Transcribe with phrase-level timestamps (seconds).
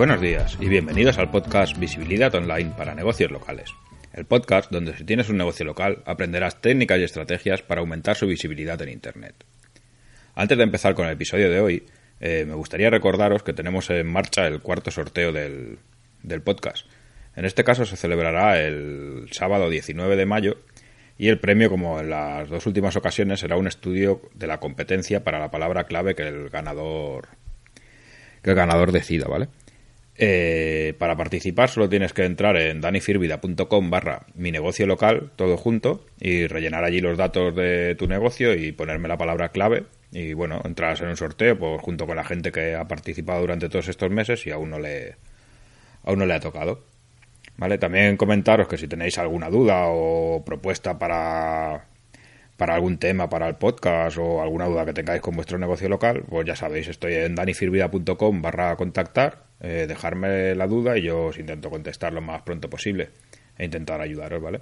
[0.00, 3.74] Buenos días y bienvenidos al podcast Visibilidad Online para negocios locales.
[4.14, 8.26] El podcast donde si tienes un negocio local aprenderás técnicas y estrategias para aumentar su
[8.26, 9.34] visibilidad en Internet.
[10.34, 11.86] Antes de empezar con el episodio de hoy,
[12.18, 15.80] eh, me gustaría recordaros que tenemos en marcha el cuarto sorteo del,
[16.22, 16.86] del podcast.
[17.36, 20.62] En este caso se celebrará el sábado 19 de mayo
[21.18, 25.24] y el premio, como en las dos últimas ocasiones, será un estudio de la competencia
[25.24, 27.28] para la palabra clave que el ganador
[28.42, 29.48] que el ganador decida, ¿vale?
[30.22, 36.04] Eh, para participar solo tienes que entrar en danifirvida.com barra mi negocio local, todo junto,
[36.20, 39.84] y rellenar allí los datos de tu negocio y ponerme la palabra clave.
[40.12, 43.70] Y bueno, entrarás en un sorteo pues, junto con la gente que ha participado durante
[43.70, 45.16] todos estos meses y aún no le,
[46.04, 46.84] aún no le ha tocado.
[47.56, 47.78] ¿Vale?
[47.78, 51.86] También comentaros que si tenéis alguna duda o propuesta para,
[52.58, 56.24] para algún tema para el podcast o alguna duda que tengáis con vuestro negocio local,
[56.28, 61.38] pues ya sabéis, estoy en danifirvida.com barra contactar eh, dejarme la duda y yo os
[61.38, 63.10] intento contestar lo más pronto posible
[63.58, 64.60] e intentar ayudaros, ¿vale?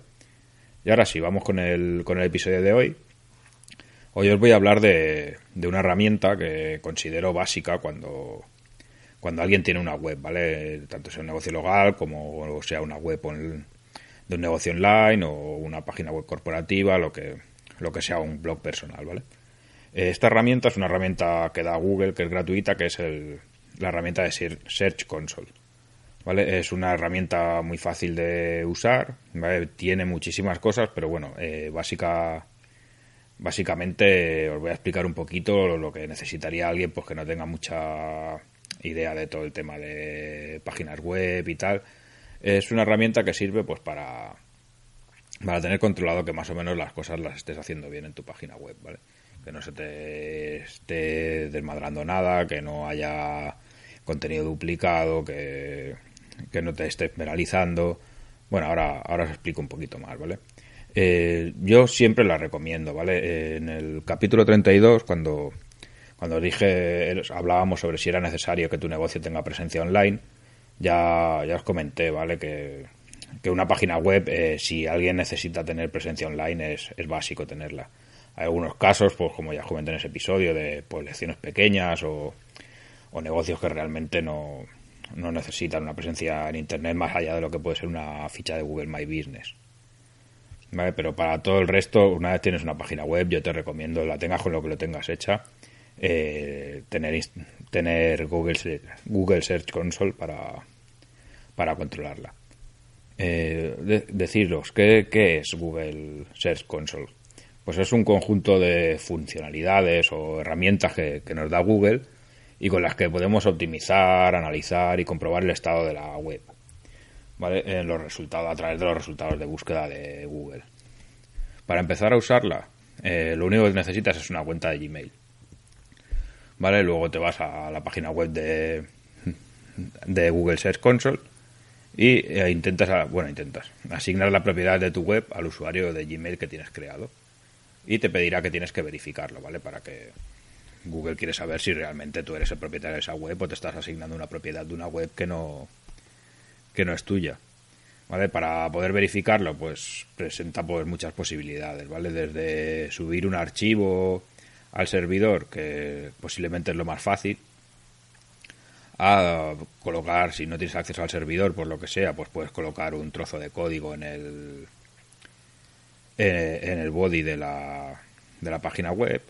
[0.84, 2.96] Y ahora sí, vamos con el, con el episodio de hoy.
[4.14, 8.44] Hoy os voy a hablar de, de una herramienta que considero básica cuando,
[9.20, 10.80] cuando alguien tiene una web, ¿vale?
[10.88, 15.84] Tanto sea un negocio local como sea una web de un negocio online o una
[15.84, 17.36] página web corporativa, lo que,
[17.78, 19.22] lo que sea un blog personal, ¿vale?
[19.92, 23.40] Esta herramienta es una herramienta que da Google, que es gratuita, que es el,
[23.78, 25.48] la herramienta de Search Console.
[26.24, 26.58] ¿Vale?
[26.58, 29.14] Es una herramienta muy fácil de usar,
[29.76, 32.46] tiene muchísimas cosas, pero bueno, eh, básica,
[33.38, 37.46] básicamente os voy a explicar un poquito lo que necesitaría alguien pues que no tenga
[37.46, 38.36] mucha
[38.82, 41.82] idea de todo el tema de páginas web y tal.
[42.40, 44.36] Es una herramienta que sirve pues para,
[45.44, 48.24] para tener controlado que más o menos las cosas las estés haciendo bien en tu
[48.24, 48.98] página web, ¿vale?
[49.44, 53.56] Que no se te esté desmadrando nada, que no haya
[54.08, 55.94] contenido duplicado, que,
[56.62, 58.00] no te estés penalizando.
[58.48, 60.38] Bueno, ahora, ahora os explico un poquito más, ¿vale?
[60.94, 63.56] Eh, yo siempre la recomiendo, ¿vale?
[63.56, 65.52] en el capítulo 32, cuando,
[66.16, 70.20] cuando dije, hablábamos sobre si era necesario que tu negocio tenga presencia online,
[70.78, 72.38] ya, ya os comenté, ¿vale?
[72.38, 72.86] Que,
[73.42, 77.90] que una página web, eh, si alguien necesita tener presencia online, es, es básico tenerla.
[78.36, 82.32] Hay algunos casos, pues como ya comenté en ese episodio, de lecciones pequeñas o,
[83.10, 84.66] o negocios que realmente no,
[85.14, 88.56] no necesitan una presencia en Internet más allá de lo que puede ser una ficha
[88.56, 89.54] de Google My Business.
[90.70, 90.92] ¿Vale?
[90.92, 94.18] Pero para todo el resto, una vez tienes una página web, yo te recomiendo, la
[94.18, 95.42] tengas con lo que lo tengas hecha,
[95.98, 97.18] eh, tener,
[97.70, 100.56] tener Google, Google Search Console para,
[101.54, 102.34] para controlarla.
[103.16, 107.06] Eh, deciros, ¿qué, ¿qué es Google Search Console?
[107.64, 112.02] Pues es un conjunto de funcionalidades o herramientas que, que nos da Google
[112.60, 116.40] y con las que podemos optimizar, analizar y comprobar el estado de la web.
[117.38, 117.62] ¿Vale?
[117.66, 120.64] En los resultados, a través de los resultados de búsqueda de Google.
[121.66, 122.68] Para empezar a usarla,
[123.02, 125.12] eh, lo único que necesitas es una cuenta de Gmail.
[126.58, 126.82] ¿Vale?
[126.82, 128.86] Luego te vas a la página web de,
[130.06, 131.20] de Google Search Console
[131.96, 136.38] y eh, intentas, bueno, intentas asignar la propiedad de tu web al usuario de Gmail
[136.38, 137.10] que tienes creado.
[137.86, 139.60] Y te pedirá que tienes que verificarlo, ¿vale?
[139.60, 140.10] Para que
[140.84, 143.76] Google quiere saber si realmente tú eres el propietario de esa web o te estás
[143.76, 145.68] asignando una propiedad de una web que no,
[146.74, 147.38] que no es tuya.
[148.08, 148.30] ¿Vale?
[148.30, 152.10] Para poder verificarlo, pues presenta pues muchas posibilidades, ¿vale?
[152.10, 154.22] Desde subir un archivo
[154.72, 157.36] al servidor, que posiblemente es lo más fácil,
[158.98, 162.94] a colocar, si no tienes acceso al servidor, por lo que sea, pues puedes colocar
[162.94, 164.68] un trozo de código en el
[166.16, 168.00] en el body de la,
[168.40, 169.22] de la página web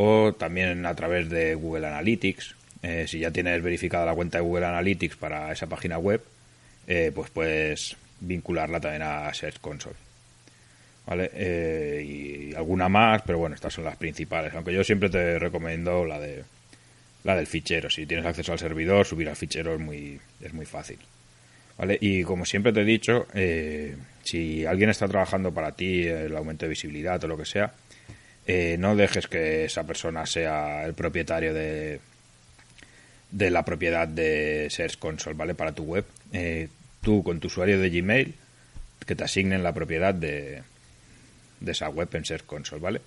[0.00, 2.54] o también a través de Google Analytics.
[2.84, 6.22] Eh, si ya tienes verificada la cuenta de Google Analytics para esa página web,
[6.86, 9.96] eh, pues puedes vincularla también a Search Console.
[11.04, 11.32] ¿Vale?
[11.34, 14.54] Eh, y alguna más, pero bueno, estas son las principales.
[14.54, 16.44] Aunque yo siempre te recomiendo la de
[17.24, 17.90] la del fichero.
[17.90, 20.98] Si tienes acceso al servidor, subir al fichero es muy, es muy fácil.
[21.76, 21.98] ¿Vale?
[22.00, 23.26] Y como siempre te he dicho,
[24.22, 27.72] si alguien está trabajando para ti el aumento de visibilidad o lo que sea,
[28.50, 32.00] eh, no dejes que esa persona sea el propietario de,
[33.30, 35.54] de la propiedad de Search Console, ¿vale?
[35.54, 36.06] Para tu web.
[36.32, 36.68] Eh,
[37.02, 38.34] tú con tu usuario de Gmail,
[39.06, 40.62] que te asignen la propiedad de,
[41.60, 43.02] de esa web en Search Console, ¿vale?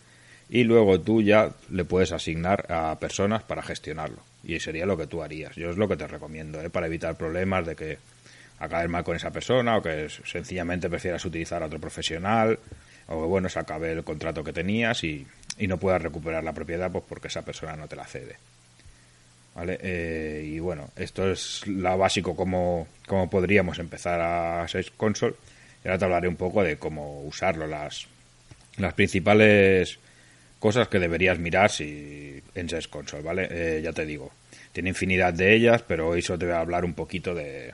[0.48, 4.22] Y luego tú ya le puedes asignar a personas para gestionarlo.
[4.44, 5.56] Y sería lo que tú harías.
[5.56, 6.70] Yo es lo que te recomiendo, ¿eh?
[6.70, 7.98] Para evitar problemas de que
[8.60, 12.60] acabes mal con esa persona o que sencillamente prefieras utilizar a otro profesional
[13.12, 15.28] o bueno, se acabe el contrato que tenías y,
[15.60, 18.38] no puedas recuperar la propiedad pues porque esa persona no te la cede.
[19.54, 19.78] ¿vale?
[19.82, 25.36] Eh, y bueno, esto es lo básico como, como podríamos empezar a Search Console.
[25.84, 28.08] Y ahora te hablaré un poco de cómo usarlo, las,
[28.78, 30.00] las principales
[30.58, 33.48] cosas que deberías mirar si en Search Console, ¿vale?
[33.52, 34.32] Eh, ya te digo,
[34.72, 37.74] tiene infinidad de ellas, pero hoy solo te voy a hablar un poquito de,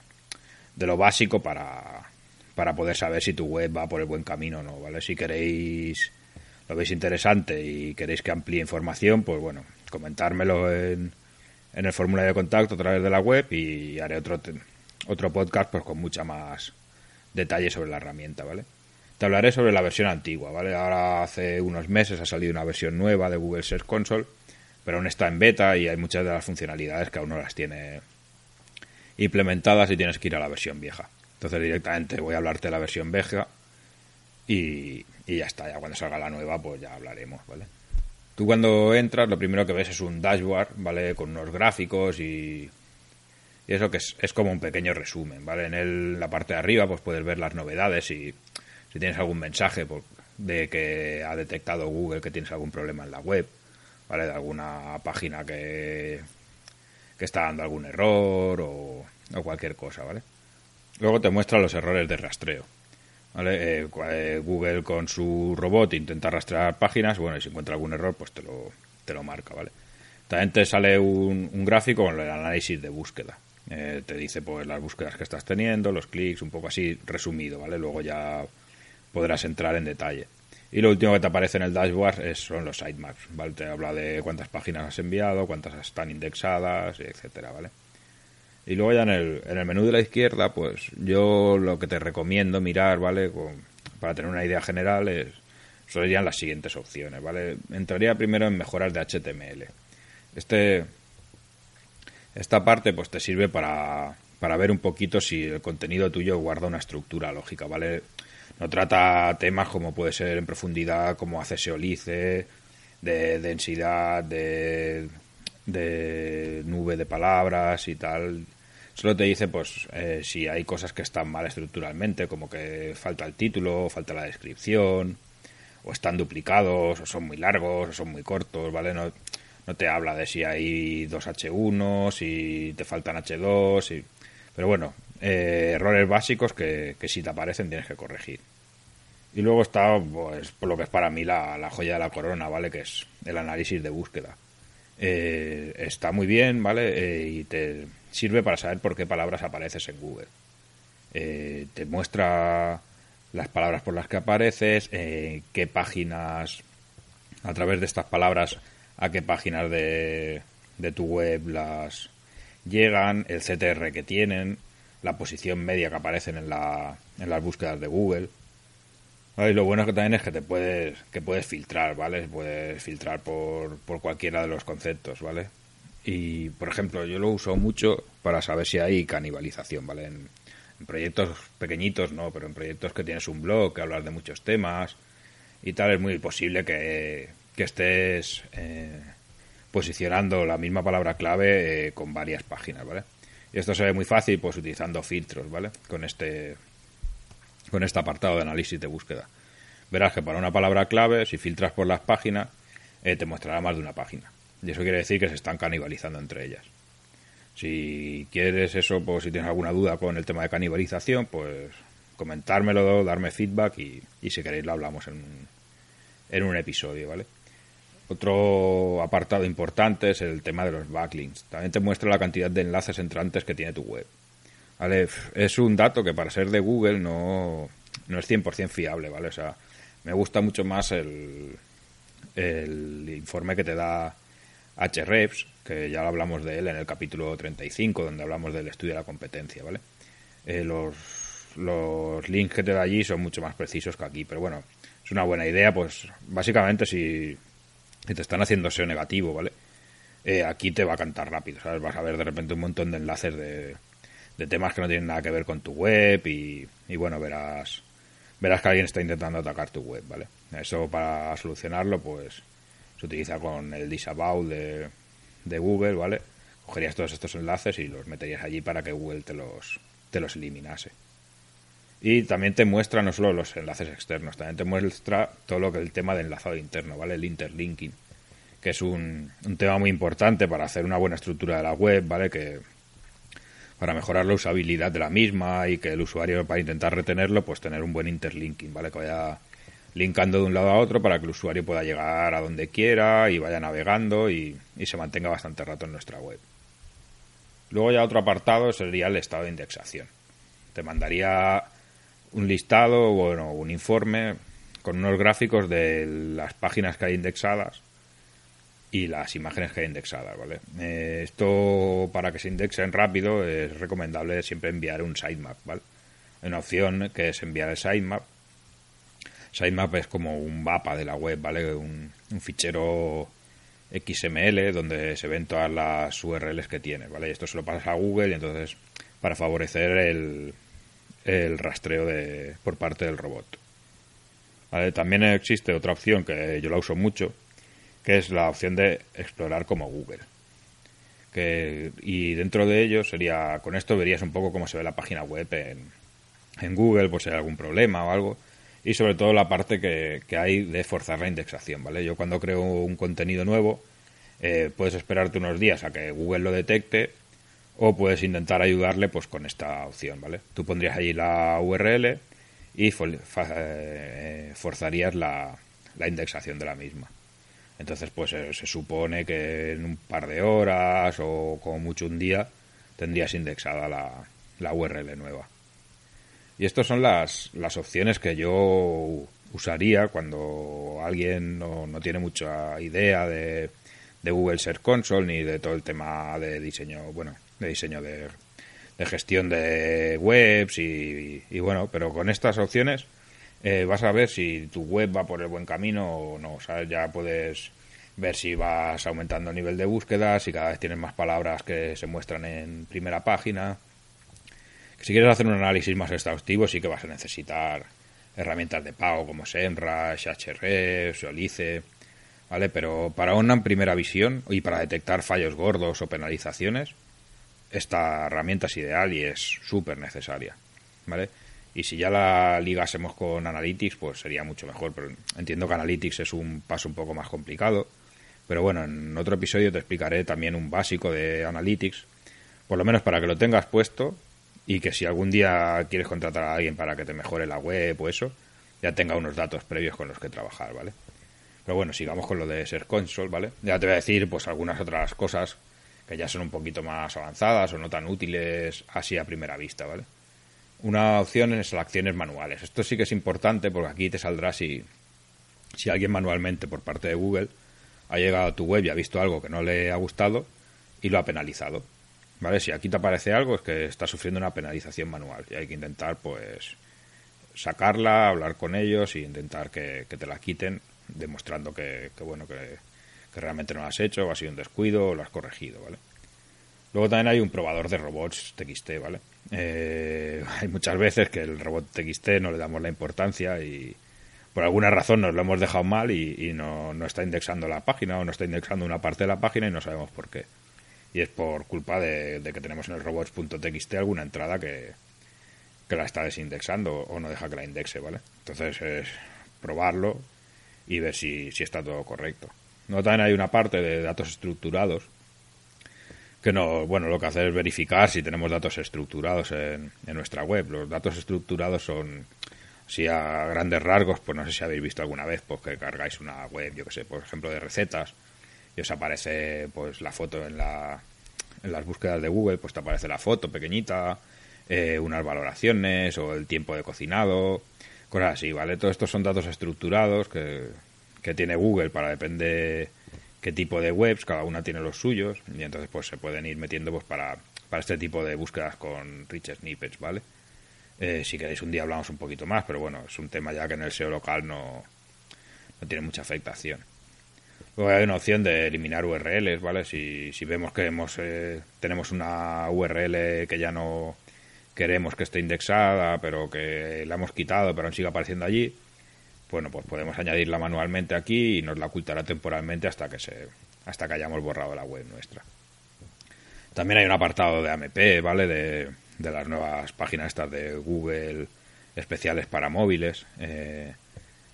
[0.75, 2.09] de lo básico para,
[2.57, 4.99] para poder saber si tu web va por el buen camino o no, ¿vale?
[4.99, 6.11] Si queréis,
[6.67, 11.11] lo veis interesante y queréis que amplíe información, pues bueno, comentármelo en,
[11.73, 14.41] en el formulario de contacto a través de la web y haré otro,
[15.05, 16.73] otro podcast pues con mucha más
[17.31, 18.65] detalle sobre la herramienta, ¿vale?
[19.19, 20.73] Te hablaré sobre la versión antigua, ¿vale?
[20.73, 24.25] Ahora hace unos meses ha salido una versión nueva de Google Search Console,
[24.83, 27.53] pero aún está en beta y hay muchas de las funcionalidades que aún no las
[27.53, 28.01] tiene
[29.17, 31.07] implementadas y tienes que ir a la versión vieja.
[31.37, 33.47] Entonces directamente voy a hablarte de la versión vieja
[34.47, 37.65] y, y ya está, ya cuando salga la nueva pues ya hablaremos, ¿vale?
[38.35, 41.13] Tú cuando entras lo primero que ves es un dashboard, ¿vale?
[41.13, 42.69] Con unos gráficos y,
[43.67, 45.65] y eso que es, es, como un pequeño resumen, ¿vale?
[45.65, 48.33] En el, la parte de arriba pues puedes ver las novedades y
[48.91, 50.03] si tienes algún mensaje pues,
[50.37, 53.47] de que ha detectado Google que tienes algún problema en la web,
[54.09, 54.25] ¿vale?
[54.25, 56.21] De alguna página que,
[57.17, 59.05] que está dando algún error o,
[59.35, 60.21] o cualquier cosa, ¿vale?
[60.99, 62.63] Luego te muestra los errores de rastreo.
[63.33, 63.81] ¿vale?
[63.81, 68.15] Eh, eh, Google con su robot intenta rastrear páginas, bueno, y si encuentra algún error,
[68.15, 68.71] pues te lo,
[69.05, 69.71] te lo marca, ¿vale?
[70.27, 73.37] También te sale un, un gráfico con el análisis de búsqueda.
[73.69, 77.59] Eh, te dice pues las búsquedas que estás teniendo, los clics, un poco así resumido,
[77.59, 77.77] ¿vale?
[77.77, 78.43] Luego ya
[79.11, 80.27] podrás entrar en detalle.
[80.71, 83.53] Y lo último que te aparece en el dashboard es, son los sitemaps, ¿vale?
[83.53, 87.69] Te habla de cuántas páginas has enviado, cuántas están indexadas, etcétera, ¿vale?
[88.67, 91.87] Y luego ya en el, en el menú de la izquierda, pues yo lo que
[91.87, 93.31] te recomiendo mirar, ¿vale?
[94.01, 95.27] Para tener una idea general es,
[95.87, 97.55] serían las siguientes opciones, ¿vale?
[97.71, 99.67] Entraría primero en mejoras de HTML.
[100.35, 100.83] Este,
[102.35, 106.67] esta parte pues te sirve para, para ver un poquito si el contenido tuyo guarda
[106.67, 108.03] una estructura lógica, ¿vale?
[108.59, 112.47] No trata temas como puede ser en profundidad, como hace Seolice,
[113.01, 115.07] de densidad, de,
[115.65, 118.45] de nube de palabras y tal.
[118.97, 123.25] Solo te dice, pues, eh, si hay cosas que están mal estructuralmente, como que falta
[123.25, 125.17] el título, falta la descripción,
[125.83, 128.95] o están duplicados, o son muy largos, o son muy cortos, ¿vale?
[128.95, 129.11] No,
[129.67, 134.03] no te habla de si hay dos H1, si te faltan H2, y...
[134.55, 138.39] pero bueno, eh, errores básicos que, que, si te aparecen tienes que corregir.
[139.35, 142.09] Y luego está, pues, por lo que es para mí la, la joya de la
[142.09, 142.71] corona, ¿vale?
[142.71, 144.35] Que es el análisis de búsqueda.
[144.99, 146.97] Eh, está muy bien, ¿vale?
[146.97, 150.27] Eh, y te sirve para saber por qué palabras apareces en Google.
[151.13, 152.81] Eh, te muestra
[153.33, 156.63] las palabras por las que apareces, eh, qué páginas,
[157.43, 158.57] a través de estas palabras,
[158.97, 160.41] a qué páginas de,
[160.77, 162.09] de tu web las
[162.65, 164.57] llegan, el CTR que tienen,
[165.03, 168.29] la posición media que aparecen en, la, en las búsquedas de Google.
[169.37, 172.27] Y lo bueno que también es que te puedes, que puedes filtrar, ¿vale?
[172.27, 175.47] Puedes filtrar por, por cualquiera de los conceptos, ¿vale?
[176.03, 180.05] Y, por ejemplo, yo lo uso mucho para saber si hay canibalización, ¿vale?
[180.05, 180.29] En,
[180.79, 184.41] en, proyectos pequeñitos, no, pero en proyectos que tienes un blog, que hablas de muchos
[184.41, 184.95] temas
[185.61, 189.01] y tal, es muy posible que, que estés eh,
[189.71, 193.03] posicionando la misma palabra clave eh, con varias páginas, ¿vale?
[193.53, 195.71] Y esto se ve muy fácil, pues utilizando filtros, ¿vale?
[195.87, 196.55] Con este,
[197.69, 199.27] con este apartado de análisis de búsqueda.
[199.89, 202.49] Verás que para una palabra clave, si filtras por las páginas,
[203.03, 204.31] eh, te mostrará más de una página.
[204.61, 206.65] Y eso quiere decir que se están canibalizando entre ellas.
[207.55, 211.71] Si quieres eso, pues si tienes alguna duda con el tema de canibalización, pues
[212.15, 215.23] comentármelo, darme feedback y, si queréis lo hablamos en,
[216.29, 217.25] en un episodio, ¿vale?
[218.09, 221.43] Otro apartado importante es el tema de los backlinks.
[221.45, 224.05] También te muestra la cantidad de enlaces entrantes que tiene tu web.
[224.79, 225.07] ¿Vale?
[225.33, 227.69] Es un dato que para ser de Google no,
[228.07, 229.29] no es 100% fiable, ¿vale?
[229.29, 229.55] O sea,
[230.03, 231.57] me gusta mucho más el,
[232.35, 234.15] el informe que te da
[234.77, 238.99] Hrefs, que ya hablamos de él en el capítulo 35, donde hablamos del estudio de
[238.99, 239.79] la competencia, ¿vale?
[240.45, 240.95] Eh, los,
[241.57, 244.63] los links que te da allí son mucho más precisos que aquí, pero bueno,
[245.03, 247.37] es una buena idea, pues básicamente si
[248.05, 249.51] te están haciendo SEO negativo, ¿vale?
[250.23, 251.81] Eh, aquí te va a cantar rápido, ¿sabes?
[251.81, 253.75] Vas a ver de repente un montón de enlaces de,
[254.37, 257.83] de temas que no tienen nada que ver con tu web y, bueno, verás
[258.39, 260.27] verás que alguien está intentando atacar tu web, ¿vale?
[260.51, 262.43] Eso para solucionarlo, pues
[262.99, 264.89] se utiliza con el disavow de,
[265.43, 266.21] de Google, ¿vale?
[266.65, 269.79] Cogerías todos estos enlaces y los meterías allí para que Google te los,
[270.11, 270.91] te los eliminase.
[271.99, 275.79] Y también te muestra no solo los enlaces externos, también te muestra todo lo que
[275.79, 277.15] el tema de enlazado interno, ¿vale?
[277.15, 277.93] El interlinking,
[278.61, 282.07] que es un, un tema muy importante para hacer una buena estructura de la web,
[282.07, 282.29] ¿vale?
[282.29, 282.59] Que
[283.79, 287.61] para mejorar la usabilidad de la misma y que el usuario, para intentar retenerlo, pues
[287.61, 288.91] tener un buen interlinking, ¿vale?
[288.91, 289.37] Que vaya
[289.93, 293.29] linkando de un lado a otro para que el usuario pueda llegar a donde quiera
[293.29, 296.39] y vaya navegando y, se mantenga bastante rato en nuestra web.
[297.69, 300.07] Luego ya otro apartado sería el estado de indexación.
[300.73, 301.63] Te mandaría
[302.31, 304.35] un listado, bueno, un informe
[304.81, 307.81] con unos gráficos de las páginas que hay indexadas
[308.91, 310.59] y las imágenes que hay indexadas, ¿vale?
[310.79, 315.81] Eh, esto para que se indexen rápido es recomendable siempre enviar un sitemap, ¿vale?
[316.41, 318.23] Hay una opción que es enviar el sitemap.
[319.51, 321.73] Sitemap es como un mapa de la web, ¿vale?
[321.73, 323.29] Un, fichero
[323.89, 327.31] XML donde se ven todas las URLs que tiene, ¿vale?
[327.31, 328.75] Esto se lo pasas a Google y entonces
[329.21, 330.53] para favorecer el,
[331.25, 333.45] el rastreo de, por parte del robot.
[334.71, 334.91] ¿Vale?
[334.91, 337.33] También existe otra opción que yo la uso mucho,
[338.07, 340.19] que es la opción de explorar como Google.
[342.01, 345.23] Y dentro de ello sería, con esto verías un poco cómo se ve la página
[345.23, 345.45] web
[346.61, 348.37] en, Google, por si hay algún problema o algo.
[348.85, 352.05] Y sobre todo la parte que, que hay de forzar la indexación, ¿vale?
[352.05, 353.83] Yo cuando creo un contenido nuevo,
[354.39, 357.11] eh, puedes esperarte unos días a que Google lo detecte
[357.77, 360.39] o puedes intentar ayudarle pues con esta opción, ¿vale?
[360.53, 362.19] Tú pondrías allí la URL
[362.73, 365.57] y eh, forzarías la,
[365.97, 367.09] la, indexación de la misma.
[367.79, 372.17] Entonces, pues eh, se supone que en un par de horas o como mucho un
[372.17, 372.47] día
[372.95, 374.27] tendrías indexada la,
[374.59, 375.47] la URL nueva.
[376.57, 382.81] Y estas son las, las opciones que yo usaría cuando alguien no, no tiene mucha
[382.81, 383.69] idea de,
[384.23, 388.27] de Google Search Console ni de todo el tema de diseño, bueno, de diseño de,
[388.97, 393.05] de gestión de webs y, y, bueno, pero con estas opciones
[393.63, 396.57] eh, vas a ver si tu web va por el buen camino o no.
[396.87, 397.71] Ya puedes
[398.17, 401.95] ver si vas aumentando el nivel de búsqueda, si cada vez tienes más palabras que
[401.95, 403.77] se muestran en primera página.
[404.99, 407.85] Si quieres hacer un análisis más exhaustivo, sí que vas a necesitar
[408.35, 411.83] herramientas de pago como SEMrush, Ahrefs, Olice,
[412.49, 412.69] ¿vale?
[412.69, 416.93] Pero para una primera visión y para detectar fallos gordos o penalizaciones,
[417.71, 420.55] esta herramienta es ideal y es súper necesaria,
[421.05, 421.29] ¿vale?
[421.77, 426.21] Y si ya la ligásemos con Analytics, pues sería mucho mejor, pero entiendo que Analytics
[426.21, 427.85] es un paso un poco más complicado,
[428.47, 432.05] pero bueno, en otro episodio te explicaré también un básico de Analytics,
[432.67, 434.17] por lo menos para que lo tengas puesto
[434.65, 437.95] y que si algún día quieres contratar a alguien para que te mejore la web
[438.01, 438.31] o eso,
[438.81, 440.93] ya tenga unos datos previos con los que trabajar, ¿vale?
[441.63, 443.51] Pero bueno, sigamos con lo de Ser Console, ¿vale?
[443.61, 445.57] Ya te voy a decir pues algunas otras cosas
[446.07, 449.85] que ya son un poquito más avanzadas o no tan útiles así a primera vista,
[449.85, 450.05] ¿vale?
[450.83, 452.63] Una opción es las acciones manuales.
[452.63, 454.83] Esto sí que es importante porque aquí te saldrá si,
[455.75, 457.49] si alguien manualmente por parte de Google
[458.09, 460.45] ha llegado a tu web y ha visto algo que no le ha gustado
[461.01, 461.83] y lo ha penalizado.
[462.39, 462.59] ¿Vale?
[462.59, 465.73] Si aquí te aparece algo es que está sufriendo una penalización manual y hay que
[465.73, 466.75] intentar pues
[467.55, 472.47] sacarla, hablar con ellos e intentar que, que te la quiten demostrando que, que bueno
[472.47, 472.77] que,
[473.33, 475.81] que realmente no lo has hecho, o ha sido un descuido, o lo has corregido,
[475.81, 475.97] ¿vale?
[476.97, 479.19] Luego también hay un probador de robots TXT, ¿vale?
[479.51, 483.95] Eh, hay muchas veces que el robot TXT no le damos la importancia y
[484.51, 488.17] por alguna razón nos lo hemos dejado mal y, no, no, está indexando la página
[488.17, 490.45] o no está indexando una parte de la página y no sabemos por qué.
[491.13, 494.93] Y es por culpa de, de que tenemos en el robots.txt alguna entrada que,
[495.87, 498.21] que la está desindexando o no deja que la indexe, ¿vale?
[498.39, 499.07] Entonces es
[499.61, 500.19] probarlo
[500.87, 502.49] y ver si, si está todo correcto.
[502.87, 505.07] No también hay una parte de datos estructurados
[506.47, 510.45] que no, bueno, lo que hace es verificar si tenemos datos estructurados en, en nuestra
[510.45, 510.69] web.
[510.69, 512.25] Los datos estructurados son,
[512.87, 516.21] si a grandes rasgos, pues no sé si habéis visto alguna vez, pues que cargáis
[516.21, 518.13] una web, yo que sé, por ejemplo, de recetas
[518.77, 521.01] y os aparece pues la foto en la
[521.63, 524.17] en las búsquedas de Google, pues te aparece la foto pequeñita,
[524.69, 527.61] eh, unas valoraciones o el tiempo de cocinado,
[528.07, 528.77] cosas así, ¿vale?
[528.77, 530.69] Todos estos son datos estructurados que
[531.21, 532.87] que tiene Google para depende
[533.41, 536.57] qué tipo de webs, cada una tiene los suyos, y entonces pues se pueden ir
[536.57, 537.37] metiendo pues para,
[537.69, 540.21] para este tipo de búsquedas con rich snippets, ¿vale?
[540.99, 543.67] Eh, si queréis un día hablamos un poquito más, pero bueno, es un tema ya
[543.67, 544.83] que en el SEO local no,
[545.79, 546.79] no tiene mucha afectación.
[547.75, 549.85] Luego hay una opción de eliminar URLs, ¿vale?
[549.85, 554.17] Si, si vemos que hemos, eh, tenemos una URL que ya no
[554.73, 558.75] queremos que esté indexada, pero que la hemos quitado, pero aún sigue apareciendo allí,
[559.49, 563.47] bueno, pues podemos añadirla manualmente aquí y nos la ocultará temporalmente hasta que se
[563.85, 565.43] hasta que hayamos borrado la web nuestra.
[566.73, 568.45] También hay un apartado de AMP, ¿vale?
[568.47, 571.47] De, de las nuevas páginas estas de Google
[571.95, 573.93] especiales para móviles, eh,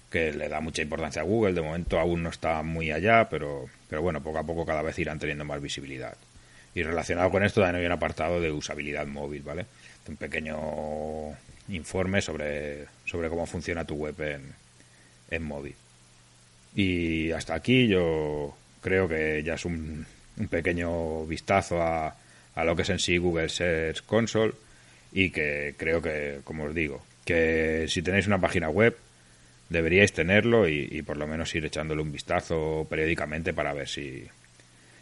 [0.09, 1.53] que le da mucha importancia a Google.
[1.53, 4.97] De momento aún no está muy allá, pero, pero bueno, poco a poco cada vez
[4.99, 6.15] irán teniendo más visibilidad.
[6.75, 9.65] Y relacionado con esto también hay un apartado de usabilidad móvil, ¿vale?
[10.07, 10.57] Un pequeño
[11.69, 14.53] informe sobre, sobre cómo funciona tu web en,
[15.35, 15.75] en móvil.
[16.75, 20.05] Y hasta aquí yo creo que ya es un,
[20.49, 22.15] pequeño vistazo a,
[22.55, 24.53] a lo que es en sí Google Search Console
[25.11, 28.97] y que creo que, como os digo, que si tenéis una página web
[29.69, 34.27] deberíais tenerlo y, por lo menos ir echándole un vistazo periódicamente para ver si,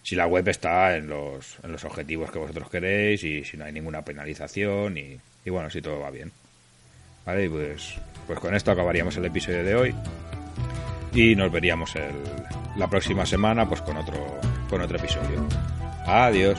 [0.04, 3.66] si la web está en los, en los objetivos que vosotros queréis y si no
[3.66, 5.20] hay ninguna penalización y
[5.50, 6.32] bueno, si todo va bien.
[7.26, 7.96] Vale, y pues,
[8.28, 9.96] pues con esto acabaríamos el episodio de hoy
[11.14, 12.16] y nos veríamos el,
[12.78, 15.46] la próxima semana pues con otro, con otro episodio.
[16.06, 16.58] Adiós.